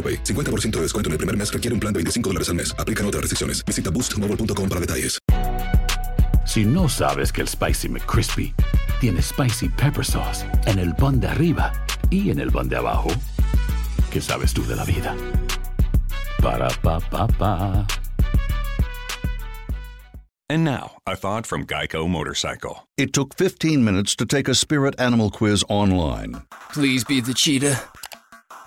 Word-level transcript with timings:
AroPay. 0.00 0.24
50% 0.24 0.70
de 0.76 0.82
descuento 0.82 1.08
en 1.08 1.12
el 1.12 1.18
primer 1.18 1.36
mes 1.36 1.52
requiere 1.52 1.74
un 1.74 1.80
plan 1.80 1.92
de 1.92 1.98
25 1.98 2.30
dólares 2.30 2.48
al 2.48 2.54
mes. 2.54 2.74
Aplican 2.78 3.04
otras 3.04 3.20
restricciones. 3.20 3.62
Visita 3.66 3.90
boostmobile.com 3.90 4.68
para 4.68 4.80
detalles. 4.80 5.18
Si 6.46 6.64
no 6.64 6.88
sabes 6.88 7.32
que 7.32 7.42
el 7.42 7.48
Spicy 7.48 7.88
McCrispy 7.88 8.54
tiene 9.00 9.22
Spicy 9.22 9.68
Pepper 9.68 10.04
Sauce 10.04 10.44
en 10.66 10.78
el 10.78 10.94
pan 10.94 11.20
de 11.20 11.28
arriba 11.28 11.72
y 12.10 12.30
en 12.30 12.40
el 12.40 12.50
pan 12.50 12.68
de 12.68 12.76
abajo, 12.76 13.10
¿qué 14.10 14.20
sabes 14.20 14.52
tú 14.52 14.66
de 14.66 14.74
la 14.74 14.84
vida? 14.84 15.14
Para, 16.42 16.68
pa, 16.82 16.98
pa, 16.98 17.28
pa. 17.28 17.86
And 20.48 20.64
now, 20.64 20.96
a 21.06 21.14
thought 21.14 21.46
from 21.46 21.64
Geico 21.64 22.08
Motorcycle. 22.08 22.88
It 22.96 23.12
took 23.12 23.36
15 23.36 23.84
minutes 23.84 24.16
to 24.16 24.26
take 24.26 24.48
a 24.48 24.54
spirit 24.56 24.98
animal 24.98 25.30
quiz 25.30 25.62
online 25.68 26.42
Please 26.72 27.04
be 27.04 27.20
the 27.20 27.34
cheetah. 27.34 27.80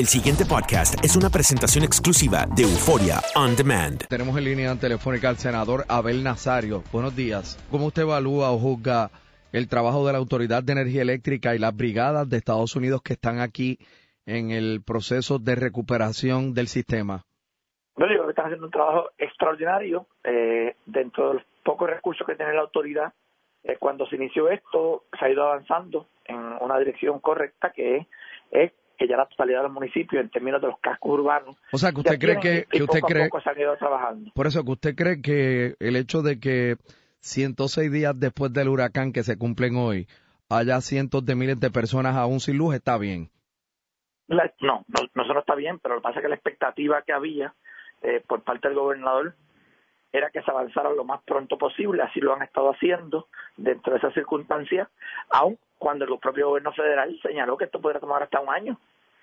El 0.00 0.06
siguiente 0.06 0.46
podcast 0.48 0.94
es 1.04 1.14
una 1.14 1.28
presentación 1.28 1.84
exclusiva 1.84 2.46
de 2.56 2.62
Euforia 2.62 3.20
On 3.36 3.54
Demand. 3.54 4.08
Tenemos 4.08 4.34
en 4.38 4.44
línea 4.44 4.74
telefónica 4.76 5.28
al 5.28 5.36
senador 5.36 5.84
Abel 5.90 6.24
Nazario. 6.24 6.82
Buenos 6.90 7.14
días. 7.14 7.62
¿Cómo 7.70 7.88
usted 7.88 8.04
evalúa 8.08 8.50
o 8.50 8.56
juzga 8.56 9.10
el 9.52 9.68
trabajo 9.68 10.06
de 10.06 10.14
la 10.14 10.18
Autoridad 10.18 10.62
de 10.62 10.72
Energía 10.72 11.02
Eléctrica 11.02 11.54
y 11.54 11.58
las 11.58 11.76
brigadas 11.76 12.30
de 12.30 12.38
Estados 12.38 12.74
Unidos 12.76 13.02
que 13.02 13.12
están 13.12 13.40
aquí 13.40 13.76
en 14.24 14.50
el 14.52 14.80
proceso 14.86 15.38
de 15.38 15.54
recuperación 15.54 16.54
del 16.54 16.68
sistema? 16.68 17.26
Bueno, 17.94 18.14
yo 18.14 18.20
creo 18.20 18.24
que 18.28 18.30
están 18.30 18.46
haciendo 18.46 18.68
un 18.68 18.72
trabajo 18.72 19.10
extraordinario 19.18 20.06
eh, 20.24 20.76
dentro 20.86 21.28
de 21.28 21.34
los 21.34 21.42
pocos 21.62 21.90
recursos 21.90 22.26
que 22.26 22.36
tiene 22.36 22.54
la 22.54 22.62
autoridad. 22.62 23.12
Eh, 23.64 23.76
cuando 23.78 24.06
se 24.06 24.16
inició 24.16 24.48
esto, 24.48 25.04
se 25.18 25.26
ha 25.26 25.28
ido 25.28 25.42
avanzando 25.44 26.06
en 26.24 26.38
una 26.38 26.78
dirección 26.78 27.20
correcta 27.20 27.70
que 27.70 27.98
es, 27.98 28.06
es 28.50 28.72
que 29.00 29.08
ya 29.08 29.16
la 29.16 29.24
totalidad 29.24 29.60
de 29.60 29.62
los 29.64 29.72
municipios 29.72 30.22
en 30.22 30.28
términos 30.28 30.60
de 30.60 30.68
los 30.68 30.78
cascos 30.78 31.12
urbanos. 31.18 31.56
O 31.72 31.78
sea, 31.78 31.90
que 31.90 32.00
usted 32.00 32.18
cree 32.18 32.38
que, 32.38 32.66
que 32.70 32.82
usted 32.82 33.00
cree, 33.00 33.30
se 33.42 33.48
han 33.50 33.58
ido 33.58 33.74
trabajando. 33.78 34.30
por 34.34 34.46
eso 34.46 34.62
que 34.62 34.72
usted 34.72 34.94
cree 34.94 35.22
que 35.22 35.74
el 35.80 35.96
hecho 35.96 36.20
de 36.20 36.38
que 36.38 36.76
106 37.20 37.90
días 37.90 38.20
después 38.20 38.52
del 38.52 38.68
huracán 38.68 39.14
que 39.14 39.22
se 39.22 39.38
cumplen 39.38 39.76
hoy 39.76 40.06
haya 40.50 40.82
cientos 40.82 41.24
de 41.24 41.34
miles 41.34 41.58
de 41.60 41.70
personas 41.70 42.14
aún 42.14 42.40
sin 42.40 42.58
luz 42.58 42.74
está 42.74 42.98
bien. 42.98 43.30
La- 44.28 44.52
no, 44.60 44.84
no, 44.88 45.08
no 45.14 45.24
solo 45.24 45.40
está 45.40 45.54
bien, 45.54 45.78
pero 45.78 45.94
lo 45.94 46.02
que 46.02 46.04
pasa 46.04 46.18
es 46.18 46.22
que 46.22 46.28
la 46.28 46.34
expectativa 46.34 47.00
que 47.00 47.14
había 47.14 47.54
eh, 48.02 48.22
por 48.26 48.42
parte 48.42 48.68
del 48.68 48.76
gobernador 48.76 49.34
era 50.12 50.30
que 50.30 50.42
se 50.42 50.50
avanzara 50.50 50.90
lo 50.90 51.04
más 51.04 51.22
pronto 51.22 51.56
posible, 51.56 52.02
así 52.02 52.20
lo 52.20 52.34
han 52.34 52.42
estado 52.42 52.70
haciendo 52.70 53.28
dentro 53.56 53.92
de 53.92 53.98
esas 53.98 54.14
circunstancias, 54.14 54.88
aun 55.30 55.58
cuando 55.78 56.04
el 56.04 56.18
propio 56.18 56.48
gobierno 56.48 56.72
federal 56.72 57.18
señaló 57.22 57.56
que 57.56 57.64
esto 57.64 57.80
podría 57.80 58.00
tomar 58.00 58.22
hasta 58.22 58.40
un 58.40 58.50
año. 58.50 58.78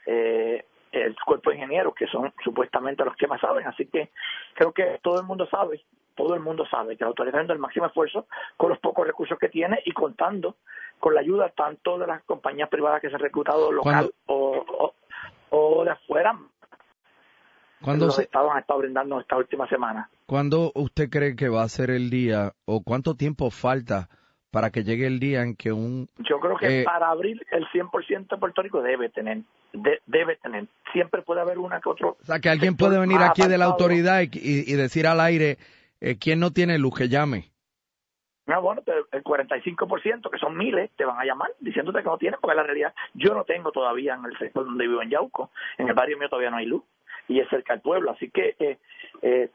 Eh, 0.06 0.66
el 0.92 1.16
cuerpo 1.26 1.50
de 1.50 1.58
ingenieros, 1.58 1.94
que 1.94 2.08
son 2.08 2.34
supuestamente 2.44 3.03
los 3.03 3.16
que 3.18 3.28
más 3.28 3.42
saben, 3.42 3.68
así 3.68 3.86
que 3.88 4.09
creo 4.53 4.72
que 4.72 5.00
todo 5.03 5.20
el 5.20 5.26
mundo 5.26 5.46
sabe, 5.47 5.84
todo 6.16 6.34
el 6.34 6.40
mundo 6.40 6.66
sabe 6.66 6.96
que 6.96 7.03
la 7.03 7.09
autoridad 7.09 7.34
está 7.34 7.40
haciendo 7.40 7.53
el 7.53 7.59
máximo 7.59 7.86
esfuerzo 7.88 8.26
con 8.56 8.70
los 8.70 8.80
pocos 8.80 9.06
recursos 9.06 9.38
que 9.38 9.50
tiene 9.50 9.81
y 9.86 9.92
contando 9.92 10.56
con 11.00 11.14
la 11.14 11.20
ayuda 11.20 11.50
tanto 11.50 12.00
de 12.00 12.08
las 12.08 12.24
compañías 12.24 12.70
privadas 12.70 13.02
que 13.02 13.09
se 13.09 13.16
han 13.16 13.22
reclutado 13.22 13.72
local 13.72 14.12
o, 14.28 14.66
o, 14.68 14.94
o 15.50 15.84
de 15.84 15.92
afuera, 15.92 16.34
¿Cuándo, 16.34 16.56
los 17.82 18.16
se- 18.16 18.24
estados 18.24 18.52
han 18.52 18.60
estado 18.60 18.80
brindando 18.80 19.20
esta 19.20 19.38
última 19.38 19.68
semana. 19.68 20.10
¿Cuándo 20.26 20.72
usted 20.76 21.10
cree 21.10 21.36
que 21.36 21.50
va 21.50 21.64
a 21.64 21.70
ser 21.70 21.90
el 21.90 22.10
día 22.10 22.54
o 22.66 22.82
cuánto 22.84 23.16
tiempo 23.16 23.50
falta 23.52 24.10
para 24.52 24.72
que 24.72 24.84
llegue 24.84 25.06
el 25.08 25.20
día 25.20 25.42
en 25.44 25.56
que 25.56 25.72
un... 25.72 26.10
Yo 26.20 26.40
creo 26.40 26.58
que 26.58 26.82
Eh, 26.82 26.84
para 26.84 27.10
abril 27.10 27.42
el 27.52 27.66
100% 27.68 28.28
de 28.30 28.38
Puerto 28.38 28.62
Rico 28.62 28.82
debe 28.82 29.10
tener, 29.10 29.40
de- 29.74 30.02
debe 30.06 30.38
tener. 30.38 30.66
Siempre 30.94 31.22
puede 31.22 31.42
haber 31.42 31.60
una 31.60 31.80
que 31.82 31.90
otro. 31.90 32.18
O 32.22 32.26
sea, 32.26 32.40
que 32.40 32.50
alguien 32.50 32.76
puede 32.76 32.98
venir 33.00 33.20
aquí 33.22 33.46
de 33.48 33.58
la 33.58 33.66
autoridad 33.66 34.22
y, 34.22 34.30
y- 34.34 34.64
y 34.72 34.74
decir 34.76 35.06
al 35.06 35.20
aire, 35.20 35.58
eh, 36.02 36.18
¿quién 36.20 36.40
no 36.40 36.52
tiene 36.52 36.78
luz 36.80 36.96
que 36.98 37.09
llame? 37.09 37.52
No, 38.48 38.62
bueno, 38.62 38.82
pero 38.86 39.06
el 39.12 39.24
45%, 39.24 40.30
que 40.32 40.38
son 40.40 40.58
miles, 40.58 40.90
te 40.96 41.04
van 41.04 41.20
a 41.20 41.26
llamar 41.26 41.50
diciéndote 41.59 42.00
que 42.00 42.06
no 42.06 42.18
tienes, 42.18 42.40
porque 42.40 42.56
la 42.56 42.64
realidad, 42.64 42.94
yo 43.14 43.34
no 43.34 43.44
tengo 43.44 43.72
todavía 43.74 44.16
en 44.16 44.24
el 44.24 44.38
sector 44.38 44.64
donde 44.66 44.88
vivo 44.88 45.02
en 45.02 45.09
Yauco, 45.09 45.52
en 45.78 45.90
el 45.90 45.94
barrio 45.94 46.18
mío 46.18 46.30
todavía 46.30 46.50
no 46.50 46.58
hay 46.58 46.66
luz, 46.66 46.82
y 47.28 47.40
es 47.40 47.50
cerca 47.50 47.74
del 47.74 47.82
pueblo, 47.82 48.12
así 48.12 48.30
que 48.30 48.56
eh, 48.60 48.78
eh, 49.22 49.50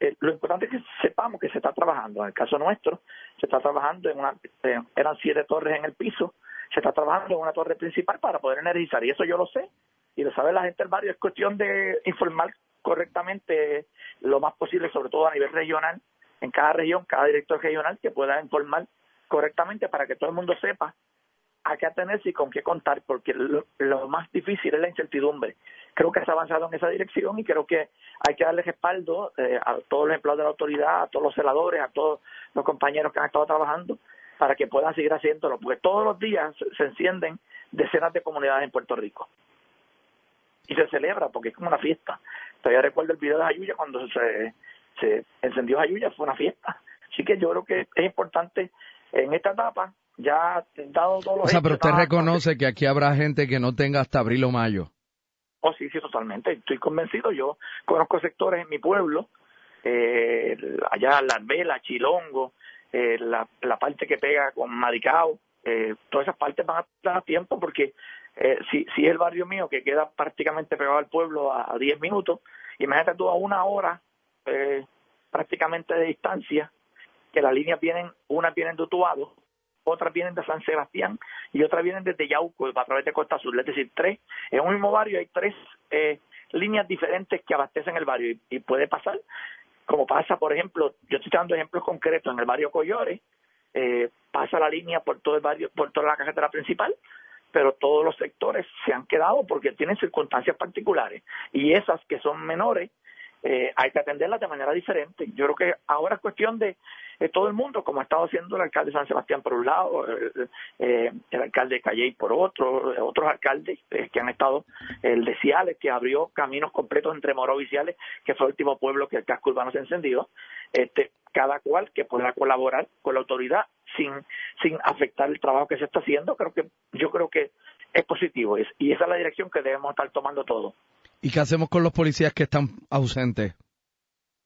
eh, 0.00 0.16
lo 0.20 0.32
importante 0.32 0.66
es 0.66 0.72
que 0.72 0.82
sepamos 1.02 1.40
que 1.40 1.48
se 1.48 1.58
está 1.58 1.72
trabajando, 1.72 2.20
en 2.22 2.28
el 2.28 2.34
caso 2.34 2.58
nuestro, 2.58 3.00
se 3.38 3.46
está 3.46 3.60
trabajando 3.60 4.10
en 4.10 4.18
una, 4.18 4.34
eh, 4.62 4.80
eran 4.96 5.16
siete 5.18 5.44
torres 5.44 5.78
en 5.78 5.84
el 5.84 5.94
piso, 5.94 6.34
se 6.72 6.80
está 6.80 6.92
trabajando 6.92 7.34
en 7.34 7.40
una 7.40 7.52
torre 7.52 7.74
principal 7.76 8.18
para 8.18 8.38
poder 8.38 8.58
energizar, 8.58 9.04
y 9.04 9.10
eso 9.10 9.24
yo 9.24 9.36
lo 9.36 9.46
sé, 9.46 9.68
y 10.16 10.24
lo 10.24 10.32
sabe 10.32 10.52
la 10.52 10.62
gente 10.62 10.82
del 10.82 10.88
barrio, 10.88 11.12
es 11.12 11.18
cuestión 11.18 11.56
de 11.56 12.00
informar 12.04 12.52
correctamente 12.82 13.86
lo 14.20 14.40
más 14.40 14.54
posible, 14.54 14.90
sobre 14.90 15.10
todo 15.10 15.28
a 15.28 15.34
nivel 15.34 15.52
regional, 15.52 16.00
en 16.40 16.50
cada 16.50 16.72
región, 16.72 17.04
cada 17.04 17.26
director 17.26 17.62
regional 17.62 17.98
que 18.00 18.10
pueda 18.10 18.40
informar 18.40 18.86
correctamente 19.28 19.88
para 19.88 20.06
que 20.06 20.16
todo 20.16 20.30
el 20.30 20.36
mundo 20.36 20.54
sepa 20.60 20.94
a 21.64 21.76
qué 21.76 21.86
atenerse 21.86 22.30
y 22.30 22.32
con 22.32 22.50
qué 22.50 22.62
contar, 22.62 23.02
porque 23.06 23.34
lo 23.34 24.08
más 24.08 24.30
difícil 24.32 24.74
es 24.74 24.80
la 24.80 24.88
incertidumbre. 24.88 25.56
Creo 25.94 26.12
que 26.12 26.24
se 26.24 26.30
ha 26.30 26.34
avanzado 26.34 26.68
en 26.68 26.74
esa 26.74 26.88
dirección 26.88 27.38
y 27.38 27.44
creo 27.44 27.66
que 27.66 27.88
hay 28.26 28.34
que 28.36 28.44
darle 28.44 28.62
respaldo 28.62 29.32
eh, 29.36 29.58
a 29.64 29.76
todos 29.88 30.06
los 30.08 30.14
empleados 30.14 30.38
de 30.38 30.44
la 30.44 30.50
autoridad, 30.50 31.02
a 31.02 31.06
todos 31.08 31.24
los 31.24 31.34
celadores, 31.34 31.80
a 31.82 31.88
todos 31.88 32.20
los 32.54 32.64
compañeros 32.64 33.12
que 33.12 33.18
han 33.20 33.26
estado 33.26 33.46
trabajando 33.46 33.98
para 34.38 34.54
que 34.54 34.66
puedan 34.66 34.94
seguir 34.94 35.12
haciéndolo, 35.12 35.58
porque 35.58 35.80
todos 35.80 36.04
los 36.04 36.18
días 36.18 36.54
se- 36.76 36.84
encienden 36.84 37.38
decenas 37.72 38.12
de 38.12 38.22
comunidades 38.22 38.64
en 38.64 38.70
Puerto 38.70 38.96
Rico 38.96 39.28
y 40.66 40.74
se 40.74 40.86
celebra 40.88 41.28
porque 41.28 41.48
es 41.50 41.54
como 41.54 41.68
una 41.68 41.78
fiesta. 41.78 42.20
Todavía 42.62 42.82
recuerdo 42.82 43.12
el 43.12 43.18
video 43.18 43.38
de 43.38 43.44
Jayuya 43.44 43.74
cuando 43.74 44.06
se, 44.08 44.54
se 45.00 45.24
encendió 45.42 45.78
Jayuya, 45.78 46.10
fue 46.12 46.24
una 46.24 46.36
fiesta. 46.36 46.80
Así 47.12 47.24
que 47.24 47.36
yo 47.38 47.50
creo 47.50 47.64
que 47.64 47.80
es 47.94 48.04
importante 48.04 48.70
en 49.12 49.32
esta 49.34 49.50
etapa, 49.50 49.92
ya 50.16 50.64
dado 50.88 51.18
todos 51.20 51.38
los 51.38 51.44
O 51.46 51.48
sea, 51.48 51.58
hechos, 51.58 51.62
pero 51.62 51.74
usted 51.74 51.90
nada- 51.90 52.02
reconoce 52.02 52.56
que 52.56 52.66
aquí 52.66 52.86
habrá 52.86 53.14
gente 53.16 53.48
que 53.48 53.58
no 53.58 53.74
tenga 53.74 54.00
hasta 54.00 54.20
abril 54.20 54.44
o 54.44 54.50
mayo. 54.50 54.90
Oh, 55.60 55.72
sí, 55.74 55.88
sí, 55.90 56.00
totalmente. 56.00 56.52
Estoy 56.52 56.78
convencido. 56.78 57.32
Yo 57.32 57.58
conozco 57.84 58.20
sectores 58.20 58.62
en 58.62 58.68
mi 58.68 58.78
pueblo, 58.78 59.28
eh, 59.84 60.56
allá 60.90 61.20
Las 61.22 61.46
Velas, 61.46 61.82
Chilongo, 61.82 62.52
eh, 62.92 63.18
la, 63.18 63.46
la 63.62 63.78
parte 63.78 64.06
que 64.06 64.18
pega 64.18 64.52
con 64.52 64.70
Maricao, 64.70 65.38
eh, 65.64 65.94
todas 66.08 66.26
esas 66.26 66.38
partes 66.38 66.64
van 66.64 66.78
a 66.78 66.86
dar 67.02 67.22
tiempo 67.22 67.60
porque 67.60 67.92
eh, 68.36 68.58
si, 68.70 68.86
si 68.94 69.06
el 69.06 69.18
barrio 69.18 69.44
mío 69.46 69.68
que 69.68 69.84
queda 69.84 70.10
prácticamente 70.10 70.76
pegado 70.76 70.98
al 70.98 71.08
pueblo 71.08 71.52
a, 71.52 71.72
a 71.72 71.78
10 71.78 72.00
minutos, 72.00 72.40
imagínate 72.78 73.16
tú 73.16 73.28
a 73.28 73.34
una 73.34 73.64
hora 73.64 74.00
eh, 74.46 74.84
prácticamente 75.30 75.94
de 75.94 76.06
distancia, 76.06 76.72
que 77.32 77.42
las 77.42 77.52
líneas 77.52 77.78
vienen, 77.78 78.10
unas 78.28 78.54
vienen 78.54 78.76
de 78.76 78.82
Utuado, 78.82 79.34
otras 79.90 80.12
vienen 80.12 80.34
de 80.34 80.44
San 80.44 80.62
Sebastián 80.62 81.18
y 81.52 81.62
otras 81.62 81.82
vienen 81.82 82.04
desde 82.04 82.28
Yauco 82.28 82.68
a 82.74 82.84
través 82.84 83.04
de 83.04 83.12
Costa 83.12 83.36
Azul. 83.36 83.58
Es 83.58 83.66
decir, 83.66 83.90
tres, 83.94 84.18
en 84.50 84.60
un 84.60 84.72
mismo 84.72 84.90
barrio 84.90 85.18
hay 85.18 85.26
tres 85.26 85.54
eh, 85.90 86.18
líneas 86.52 86.86
diferentes 86.88 87.42
que 87.46 87.54
abastecen 87.54 87.96
el 87.96 88.04
barrio 88.04 88.36
y, 88.48 88.60
puede 88.60 88.88
pasar, 88.88 89.18
como 89.86 90.06
pasa, 90.06 90.36
por 90.36 90.52
ejemplo, 90.52 90.94
yo 91.08 91.18
estoy 91.18 91.30
dando 91.32 91.54
ejemplos 91.54 91.84
concretos 91.84 92.32
en 92.32 92.38
el 92.38 92.46
barrio 92.46 92.70
Collores, 92.70 93.20
eh, 93.74 94.08
pasa 94.30 94.58
la 94.58 94.68
línea 94.68 95.00
por 95.00 95.20
todo 95.20 95.36
el 95.36 95.40
barrio, 95.40 95.70
por 95.74 95.92
toda 95.92 96.08
la 96.08 96.16
carretera 96.16 96.48
principal, 96.48 96.94
pero 97.52 97.72
todos 97.72 98.04
los 98.04 98.16
sectores 98.16 98.66
se 98.84 98.92
han 98.92 99.06
quedado 99.06 99.46
porque 99.46 99.72
tienen 99.72 99.96
circunstancias 99.96 100.56
particulares 100.56 101.22
y 101.52 101.72
esas 101.72 102.00
que 102.06 102.20
son 102.20 102.44
menores 102.46 102.90
eh, 103.42 103.72
hay 103.74 103.90
que 103.90 103.98
atenderlas 103.98 104.40
de 104.40 104.48
manera 104.48 104.72
diferente. 104.72 105.26
Yo 105.34 105.46
creo 105.46 105.56
que 105.56 105.74
ahora 105.86 106.16
es 106.16 106.20
cuestión 106.20 106.58
de, 106.58 106.76
todo 107.32 107.48
el 107.48 107.52
mundo, 107.52 107.84
como 107.84 108.00
ha 108.00 108.04
estado 108.04 108.24
haciendo 108.24 108.56
el 108.56 108.62
alcalde 108.62 108.92
de 108.92 108.96
San 108.96 109.06
Sebastián 109.06 109.42
por 109.42 109.52
un 109.52 109.66
lado, 109.66 110.06
eh, 110.78 111.12
el 111.30 111.42
alcalde 111.42 111.74
de 111.74 111.80
Calley 111.82 112.12
por 112.12 112.32
otro, 112.32 112.94
otros 113.06 113.28
alcaldes 113.28 113.78
eh, 113.90 114.08
que 114.10 114.20
han 114.20 114.30
estado, 114.30 114.64
el 115.02 115.26
de 115.26 115.36
Ciales, 115.36 115.76
que 115.78 115.90
abrió 115.90 116.28
caminos 116.28 116.72
completos 116.72 117.14
entre 117.14 117.34
Moro 117.34 117.60
y 117.60 117.66
Ciales, 117.66 117.96
que 118.24 118.34
fue 118.34 118.46
el 118.46 118.52
último 118.52 118.78
pueblo 118.78 119.06
que 119.06 119.16
el 119.16 119.26
casco 119.26 119.50
urbano 119.50 119.70
se 119.70 119.80
encendió, 119.80 120.30
este, 120.72 121.10
cada 121.32 121.60
cual 121.60 121.90
que 121.92 122.06
pueda 122.06 122.32
colaborar 122.32 122.88
con 123.02 123.14
la 123.14 123.20
autoridad 123.20 123.66
sin, 123.96 124.12
sin 124.62 124.78
afectar 124.82 125.28
el 125.28 125.40
trabajo 125.40 125.68
que 125.68 125.76
se 125.76 125.84
está 125.84 126.00
haciendo, 126.00 126.36
creo 126.36 126.54
que, 126.54 126.64
yo 126.92 127.10
creo 127.10 127.28
que 127.28 127.50
es 127.92 128.04
positivo 128.04 128.56
y 128.56 128.92
esa 128.92 129.04
es 129.04 129.10
la 129.10 129.16
dirección 129.16 129.50
que 129.50 129.62
debemos 129.62 129.90
estar 129.90 130.10
tomando 130.10 130.44
todos. 130.44 130.74
¿Y 131.22 131.30
qué 131.30 131.40
hacemos 131.40 131.68
con 131.68 131.82
los 131.82 131.92
policías 131.92 132.32
que 132.32 132.44
están 132.44 132.68
ausentes? 132.90 133.54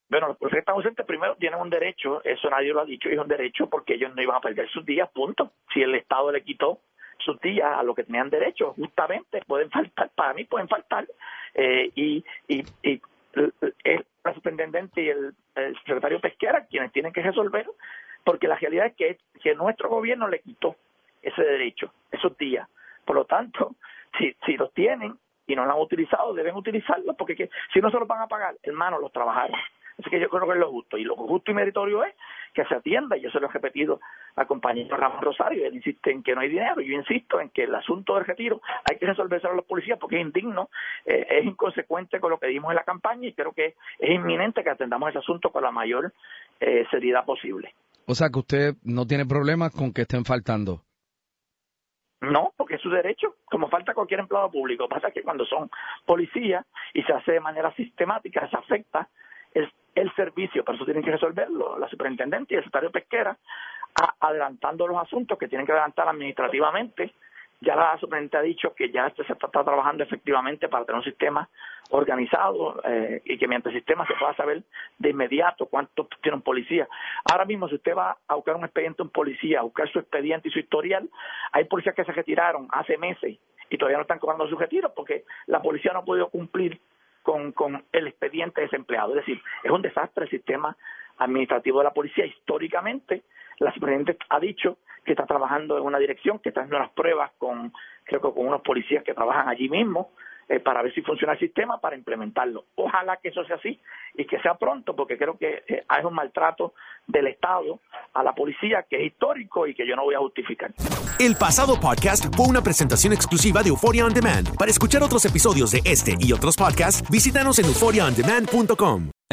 Bueno, 0.09 0.29
los 0.29 0.37
policías 0.37 0.59
que 0.59 0.61
están 0.61 0.75
ausentes 0.75 1.07
primero 1.07 1.37
tienen 1.37 1.61
un 1.61 1.71
derecho, 1.71 2.23
eso 2.25 2.51
nadie 2.51 2.73
lo 2.73 2.81
ha 2.81 2.85
dicho, 2.85 3.09
es 3.09 3.19
un 3.19 3.29
derecho 3.29 3.69
porque 3.71 3.95
ellos 3.95 4.15
no 4.15 4.23
iban 4.23 4.37
a 4.37 4.41
perder 4.41 4.69
sus 4.71 4.85
días, 4.85 5.09
punto. 5.13 5.53
Si 5.73 5.83
el 5.83 5.95
Estado 5.95 6.33
le 6.33 6.43
quitó 6.43 6.81
sus 7.19 7.41
días 7.41 7.69
a 7.73 7.83
lo 7.83 7.95
que 7.95 8.03
tenían 8.03 8.29
derecho, 8.29 8.73
justamente 8.75 9.41
pueden 9.47 9.71
faltar, 9.71 10.11
para 10.15 10.35
mí 10.35 10.45
pueden 10.45 10.69
faltar, 10.69 11.07
eh, 11.55 11.91
y, 11.95 12.25
y, 12.49 12.65
y 12.83 13.01
el, 13.85 14.05
superintendente 14.35 15.03
y 15.03 15.09
el, 15.09 15.35
secretario 15.79 16.21
Pesquera 16.21 16.67
quienes 16.67 16.93
tienen 16.93 17.13
que 17.13 17.23
resolver, 17.23 17.67
porque 18.25 18.49
la 18.49 18.57
realidad 18.57 18.87
es 18.87 18.97
que, 18.97 19.19
que 19.41 19.55
nuestro 19.55 19.89
gobierno 19.89 20.29
le 20.29 20.41
quitó 20.41 20.77
ese 21.23 21.43
derecho, 21.43 21.93
esos 22.11 22.37
días. 22.37 22.69
Por 23.05 23.17
lo 23.17 23.27
tanto, 23.27 23.77
si, 24.19 24.35
si 24.45 24.57
los 24.57 24.73
tienen, 24.75 25.17
y 25.47 25.55
no 25.55 25.65
lo 25.65 25.73
han 25.73 25.81
utilizado, 25.81 26.35
deben 26.35 26.57
utilizarlo, 26.57 27.15
porque 27.15 27.51
si 27.73 27.81
no 27.81 27.91
se 27.91 27.99
los 27.99 28.09
van 28.09 28.23
a 28.23 28.29
pagar, 28.29 28.57
hermano, 28.63 28.99
los 28.99 29.13
trabajadores. 29.13 29.61
Así 29.99 30.11
que 30.11 30.21
yo 30.21 30.29
creo 30.29 30.47
que 30.47 30.55
es 30.55 30.59
lo 30.59 30.71
justo. 30.71 30.99
Y 30.99 31.05
lo 31.05 31.15
justo 31.15 31.51
y 31.51 31.55
meritorio 31.55 32.05
es 32.05 32.15
que 32.53 32.65
se 32.65 32.75
atienda, 32.75 33.17
y 33.17 33.21
yo 33.21 33.31
se 33.31 33.41
lo 33.41 33.49
he 33.49 33.53
repetido 33.53 34.01
al 34.37 34.47
compañero 34.47 34.97
Ramón 34.97 35.23
Rosario, 35.23 35.67
él 35.67 35.77
insiste 35.77 36.11
en 36.11 36.23
que 36.23 36.35
no 36.35 36.41
hay 36.41 36.49
dinero, 36.49 36.81
yo 36.81 36.95
insisto 36.95 37.41
en 37.41 37.51
que 37.51 37.65
el 37.65 37.75
asunto 37.75 38.15
del 38.15 38.25
retiro 38.25 38.61
hay 38.89 38.99
que 38.99 39.07
resolverse 39.07 39.47
a 39.47 39.53
los 39.53 39.65
policías 39.65 39.99
porque 39.99 40.17
es 40.17 40.23
indigno, 40.23 40.71
eh, 41.05 41.27
es 41.31 41.45
inconsecuente 41.45 42.21
con 42.21 42.31
lo 42.31 42.39
que 42.39 42.49
dimos 42.49 42.71
en 42.71 42.77
la 42.77 42.85
campaña 42.85 43.29
y 43.29 43.33
creo 43.33 43.53
que 43.53 43.75
es 43.99 44.11
inminente 44.11 44.63
que 44.63 44.71
atendamos 44.71 45.11
ese 45.11 45.19
asunto 45.19 45.51
con 45.51 45.63
la 45.63 45.71
mayor 45.71 46.13
eh, 46.61 46.85
seriedad 46.91 47.25
posible. 47.25 47.75
O 48.07 48.15
sea 48.15 48.29
que 48.29 48.39
usted 48.39 48.75
no 48.85 49.07
tiene 49.07 49.25
problemas 49.27 49.73
con 49.73 49.93
que 49.93 50.03
estén 50.03 50.25
faltando. 50.25 50.83
No, 52.31 52.53
porque 52.57 52.77
es 52.77 52.81
su 52.81 52.91
derecho, 52.91 53.37
como 53.45 53.69
falta 53.69 53.95
cualquier 53.95 54.21
empleado 54.21 54.51
público. 54.51 54.89
Pasa 54.89 55.11
que 55.11 55.23
cuando 55.23 55.45
son 55.45 55.71
policías 56.05 56.65
y 56.93 57.03
se 57.03 57.13
hace 57.13 57.33
de 57.33 57.41
manera 57.41 57.73
sistemática, 57.75 58.49
se 58.49 58.57
afecta 58.57 59.09
el, 59.95 60.13
servicio, 60.17 60.65
por 60.65 60.75
eso 60.75 60.85
tienen 60.85 61.05
que 61.05 61.13
resolverlo 61.13 61.79
la 61.79 61.89
superintendente 61.89 62.55
y 62.55 62.57
el 62.57 62.65
secretario 62.65 62.91
pesquera, 62.91 63.37
adelantando 64.21 64.87
los 64.89 65.01
asuntos 65.01 65.39
que 65.39 65.49
tienen 65.49 65.67
que 65.67 65.73
adelantar 65.73 66.09
administrativamente 66.09 67.15
ya 67.65 67.75
la 67.75 67.99
superintendente 67.99 68.37
ha 68.37 68.43
dicho 68.43 68.75
que 68.75 68.91
ya 68.91 69.07
este 69.07 69.25
se 69.25 69.33
está, 69.33 69.49
trabajando 69.49 70.05
efectivamente 70.05 70.69
para 70.69 70.85
tener 70.85 70.99
un 70.99 71.05
sistema 71.05 71.49
organizado 71.91 72.81
eh, 72.85 73.23
y 73.25 73.39
que 73.39 73.47
mediante 73.47 73.71
el 73.71 73.77
sistema 73.77 74.07
se 74.07 74.15
pueda 74.15 74.35
saber 74.35 74.63
de 74.99 75.11
inmediato 75.11 75.67
cuánto 75.67 76.09
tiene 76.23 76.37
un 76.37 76.43
policía. 76.43 76.89
Ahora 77.25 77.45
mismo, 77.45 77.69
si 77.69 77.77
usted 77.77 77.97
va 77.97 78.17
a 78.27 78.35
buscar 78.35 78.57
un 78.57 78.65
expediente 78.65 79.03
un 79.03 79.11
policía, 79.11 79.61
a 79.61 79.63
buscar 79.63 79.91
su 79.91 79.99
expediente 79.99 80.49
y 80.49 80.53
su 80.53 80.59
historial, 80.59 81.09
hay 81.53 81.65
policías 81.65 81.95
que 81.95 82.05
se 82.05 82.13
retiraron 82.13 82.69
hace 82.71 82.99
meses 82.99 83.39
y 83.71 83.79
todavía 83.79 83.99
no 83.99 84.03
están 84.03 84.19
cobrando 84.19 84.49
su 84.49 84.57
retiro 84.57 84.93
porque 84.95 85.25
la 85.47 85.63
policía 85.63 85.93
no 85.93 86.01
ha 86.01 86.05
podido 86.05 86.29
cumplir 86.29 86.81
con, 87.23 87.53
con 87.53 87.85
el 87.93 88.07
expediente 88.07 88.61
desempleado. 88.61 89.11
Es 89.11 89.27
decir, 89.27 89.43
es 89.63 89.71
un 89.71 89.83
desastre 89.83 90.25
el 90.25 90.31
sistema 90.31 90.77
administrativo 91.19 91.79
de 91.79 91.85
la 91.85 91.93
policía. 91.93 92.27
Históricamente, 92.27 93.23
la 93.59 93.73
superintendente 93.73 94.25
ha 94.29 94.41
dicho 94.41 94.79
que 95.05 95.13
está 95.13 95.27
trabajando 95.27 95.77
en 95.79 95.85
una 95.85 95.99
dirección, 95.99 96.39
que 96.39 96.49
está 96.49 96.63
haciendo 96.63 96.79
unas 96.79 96.93
pruebas 96.93 97.31
con, 97.39 97.73
creo 98.05 98.21
que 98.21 98.33
con 98.33 98.47
unos 98.47 98.63
policías 98.63 99.05
que 99.05 99.15
trabajan 99.15 99.49
allí 99.49 99.69
mismo, 99.69 100.11
eh, 100.49 100.61
para 100.61 100.83
ver 100.83 100.93
si 100.95 101.01
funciona 101.01 101.33
el 101.33 101.39
sistema, 101.39 101.81
para 101.81 101.97
implementarlo. 101.97 102.67
Ojalá 102.75 103.17
que 103.17 103.29
eso 103.29 103.45
sea 103.45 103.57
así 103.57 103.81
y 104.15 104.27
que 104.27 104.39
sea 104.41 104.55
pronto, 104.55 104.95
porque 104.95 105.17
creo 105.17 105.39
que 105.39 105.63
eh, 105.67 105.85
hay 105.89 106.05
un 106.05 106.15
maltrato 106.15 106.75
del 107.07 107.29
Estado 107.29 107.81
a 108.13 108.23
la 108.23 108.35
policía 108.35 108.85
que 108.89 108.97
es 108.97 109.07
histórico 109.13 109.67
y 109.67 109.75
que 109.75 109.87
yo 109.87 109.97
no 109.97 110.05
voy 110.05 110.15
a 110.15 110.19
justificar. 110.19 110.73
El 111.19 111.37
pasado 111.37 111.81
podcast 111.81 112.35
fue 112.37 112.47
una 112.47 112.61
presentación 112.61 113.15
exclusiva 113.15 113.63
de 113.63 113.71
Euphoria 113.71 114.05
On 114.05 114.13
Demand. 114.13 114.55
Para 114.59 114.71
escuchar 114.71 115.03
otros 115.03 115.25
episodios 115.25 115.73
de 115.73 115.81
este 115.85 116.15
y 116.19 116.33
otros 116.33 116.57
podcasts, 116.57 117.09
visítanos 117.11 117.59
en 117.59 117.65
euphoriaondemand.com. 117.67 119.14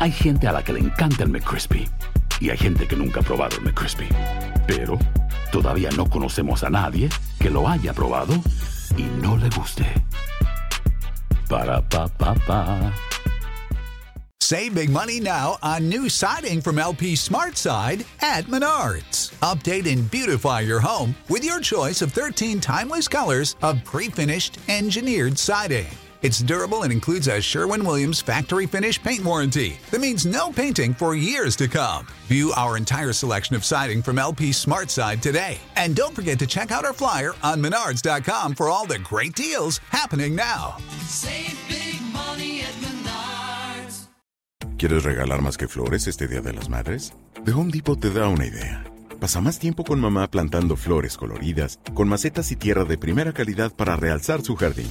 Hay 0.00 0.12
gente 0.12 0.46
a 0.46 0.52
la 0.52 0.62
que 0.62 0.72
le 0.72 0.78
encanta 0.78 1.24
el 1.24 1.28
McCrispy 1.28 1.88
y 2.40 2.50
hay 2.50 2.56
gente 2.56 2.86
que 2.86 2.94
nunca 2.94 3.18
ha 3.18 3.22
probado 3.24 3.56
el 3.56 3.64
McCrispy. 3.64 4.08
Pero 4.66 4.96
todavía 5.50 5.90
no 5.96 6.08
conocemos 6.08 6.62
a 6.62 6.70
nadie 6.70 7.08
que 7.40 7.50
lo 7.50 7.68
haya 7.68 7.92
probado 7.92 8.34
y 8.96 9.02
no 9.20 9.36
le 9.36 9.48
guste. 9.50 9.84
Para 11.48 11.82
pa 11.82 12.06
pa 12.06 12.34
pa. 12.46 12.92
Save 14.40 14.72
big 14.74 14.90
money 14.90 15.18
now 15.18 15.58
on 15.62 15.88
new 15.88 16.08
siding 16.08 16.60
from 16.60 16.78
LP 16.78 17.14
SmartSide 17.14 18.06
at 18.22 18.46
Menards. 18.46 19.32
Update 19.40 19.92
and 19.92 20.08
beautify 20.10 20.60
your 20.60 20.80
home 20.80 21.14
with 21.28 21.44
your 21.44 21.60
choice 21.60 22.02
of 22.02 22.12
13 22.12 22.60
timeless 22.60 23.08
colors 23.08 23.56
of 23.62 23.82
pre-finished 23.84 24.58
engineered 24.68 25.36
siding. 25.38 25.88
It's 26.20 26.40
durable 26.40 26.82
and 26.82 26.92
includes 26.92 27.28
a 27.28 27.40
Sherwin 27.40 27.84
Williams 27.84 28.20
factory 28.20 28.66
finish 28.66 29.00
paint 29.00 29.24
warranty 29.24 29.78
that 29.92 30.00
means 30.00 30.26
no 30.26 30.50
painting 30.50 30.92
for 30.92 31.14
years 31.14 31.54
to 31.56 31.68
come. 31.68 32.08
View 32.26 32.52
our 32.56 32.76
entire 32.76 33.12
selection 33.12 33.54
of 33.54 33.64
siding 33.64 34.02
from 34.02 34.18
LP 34.18 34.50
Smart 34.50 34.90
Side 34.90 35.22
today. 35.22 35.58
And 35.76 35.94
don't 35.94 36.16
forget 36.16 36.36
to 36.40 36.46
check 36.46 36.72
out 36.72 36.84
our 36.84 36.92
flyer 36.92 37.34
on 37.44 37.62
menards.com 37.62 38.56
for 38.56 38.68
all 38.68 38.84
the 38.84 38.98
great 38.98 39.36
deals 39.36 39.78
happening 39.90 40.34
now. 40.34 40.78
Save 41.06 41.56
big 41.68 42.00
money 42.12 42.62
at 42.62 42.74
Menards. 42.82 44.08
¿Quieres 44.76 45.04
regalar 45.04 45.40
más 45.40 45.56
que 45.56 45.68
flores 45.68 46.08
este 46.08 46.26
Día 46.26 46.40
de 46.40 46.52
las 46.52 46.68
Madres? 46.68 47.12
The 47.44 47.52
Home 47.52 47.70
Depot 47.70 47.98
te 47.98 48.10
da 48.10 48.26
una 48.26 48.44
idea. 48.44 48.82
Pasa 49.20 49.40
más 49.40 49.60
tiempo 49.60 49.84
con 49.84 50.00
mamá 50.00 50.28
plantando 50.28 50.74
flores 50.74 51.16
coloridas, 51.16 51.78
con 51.94 52.08
macetas 52.08 52.50
y 52.50 52.56
tierra 52.56 52.84
de 52.84 52.98
primera 52.98 53.32
calidad 53.32 53.72
para 53.72 53.94
realzar 53.94 54.42
su 54.42 54.56
jardín. 54.56 54.90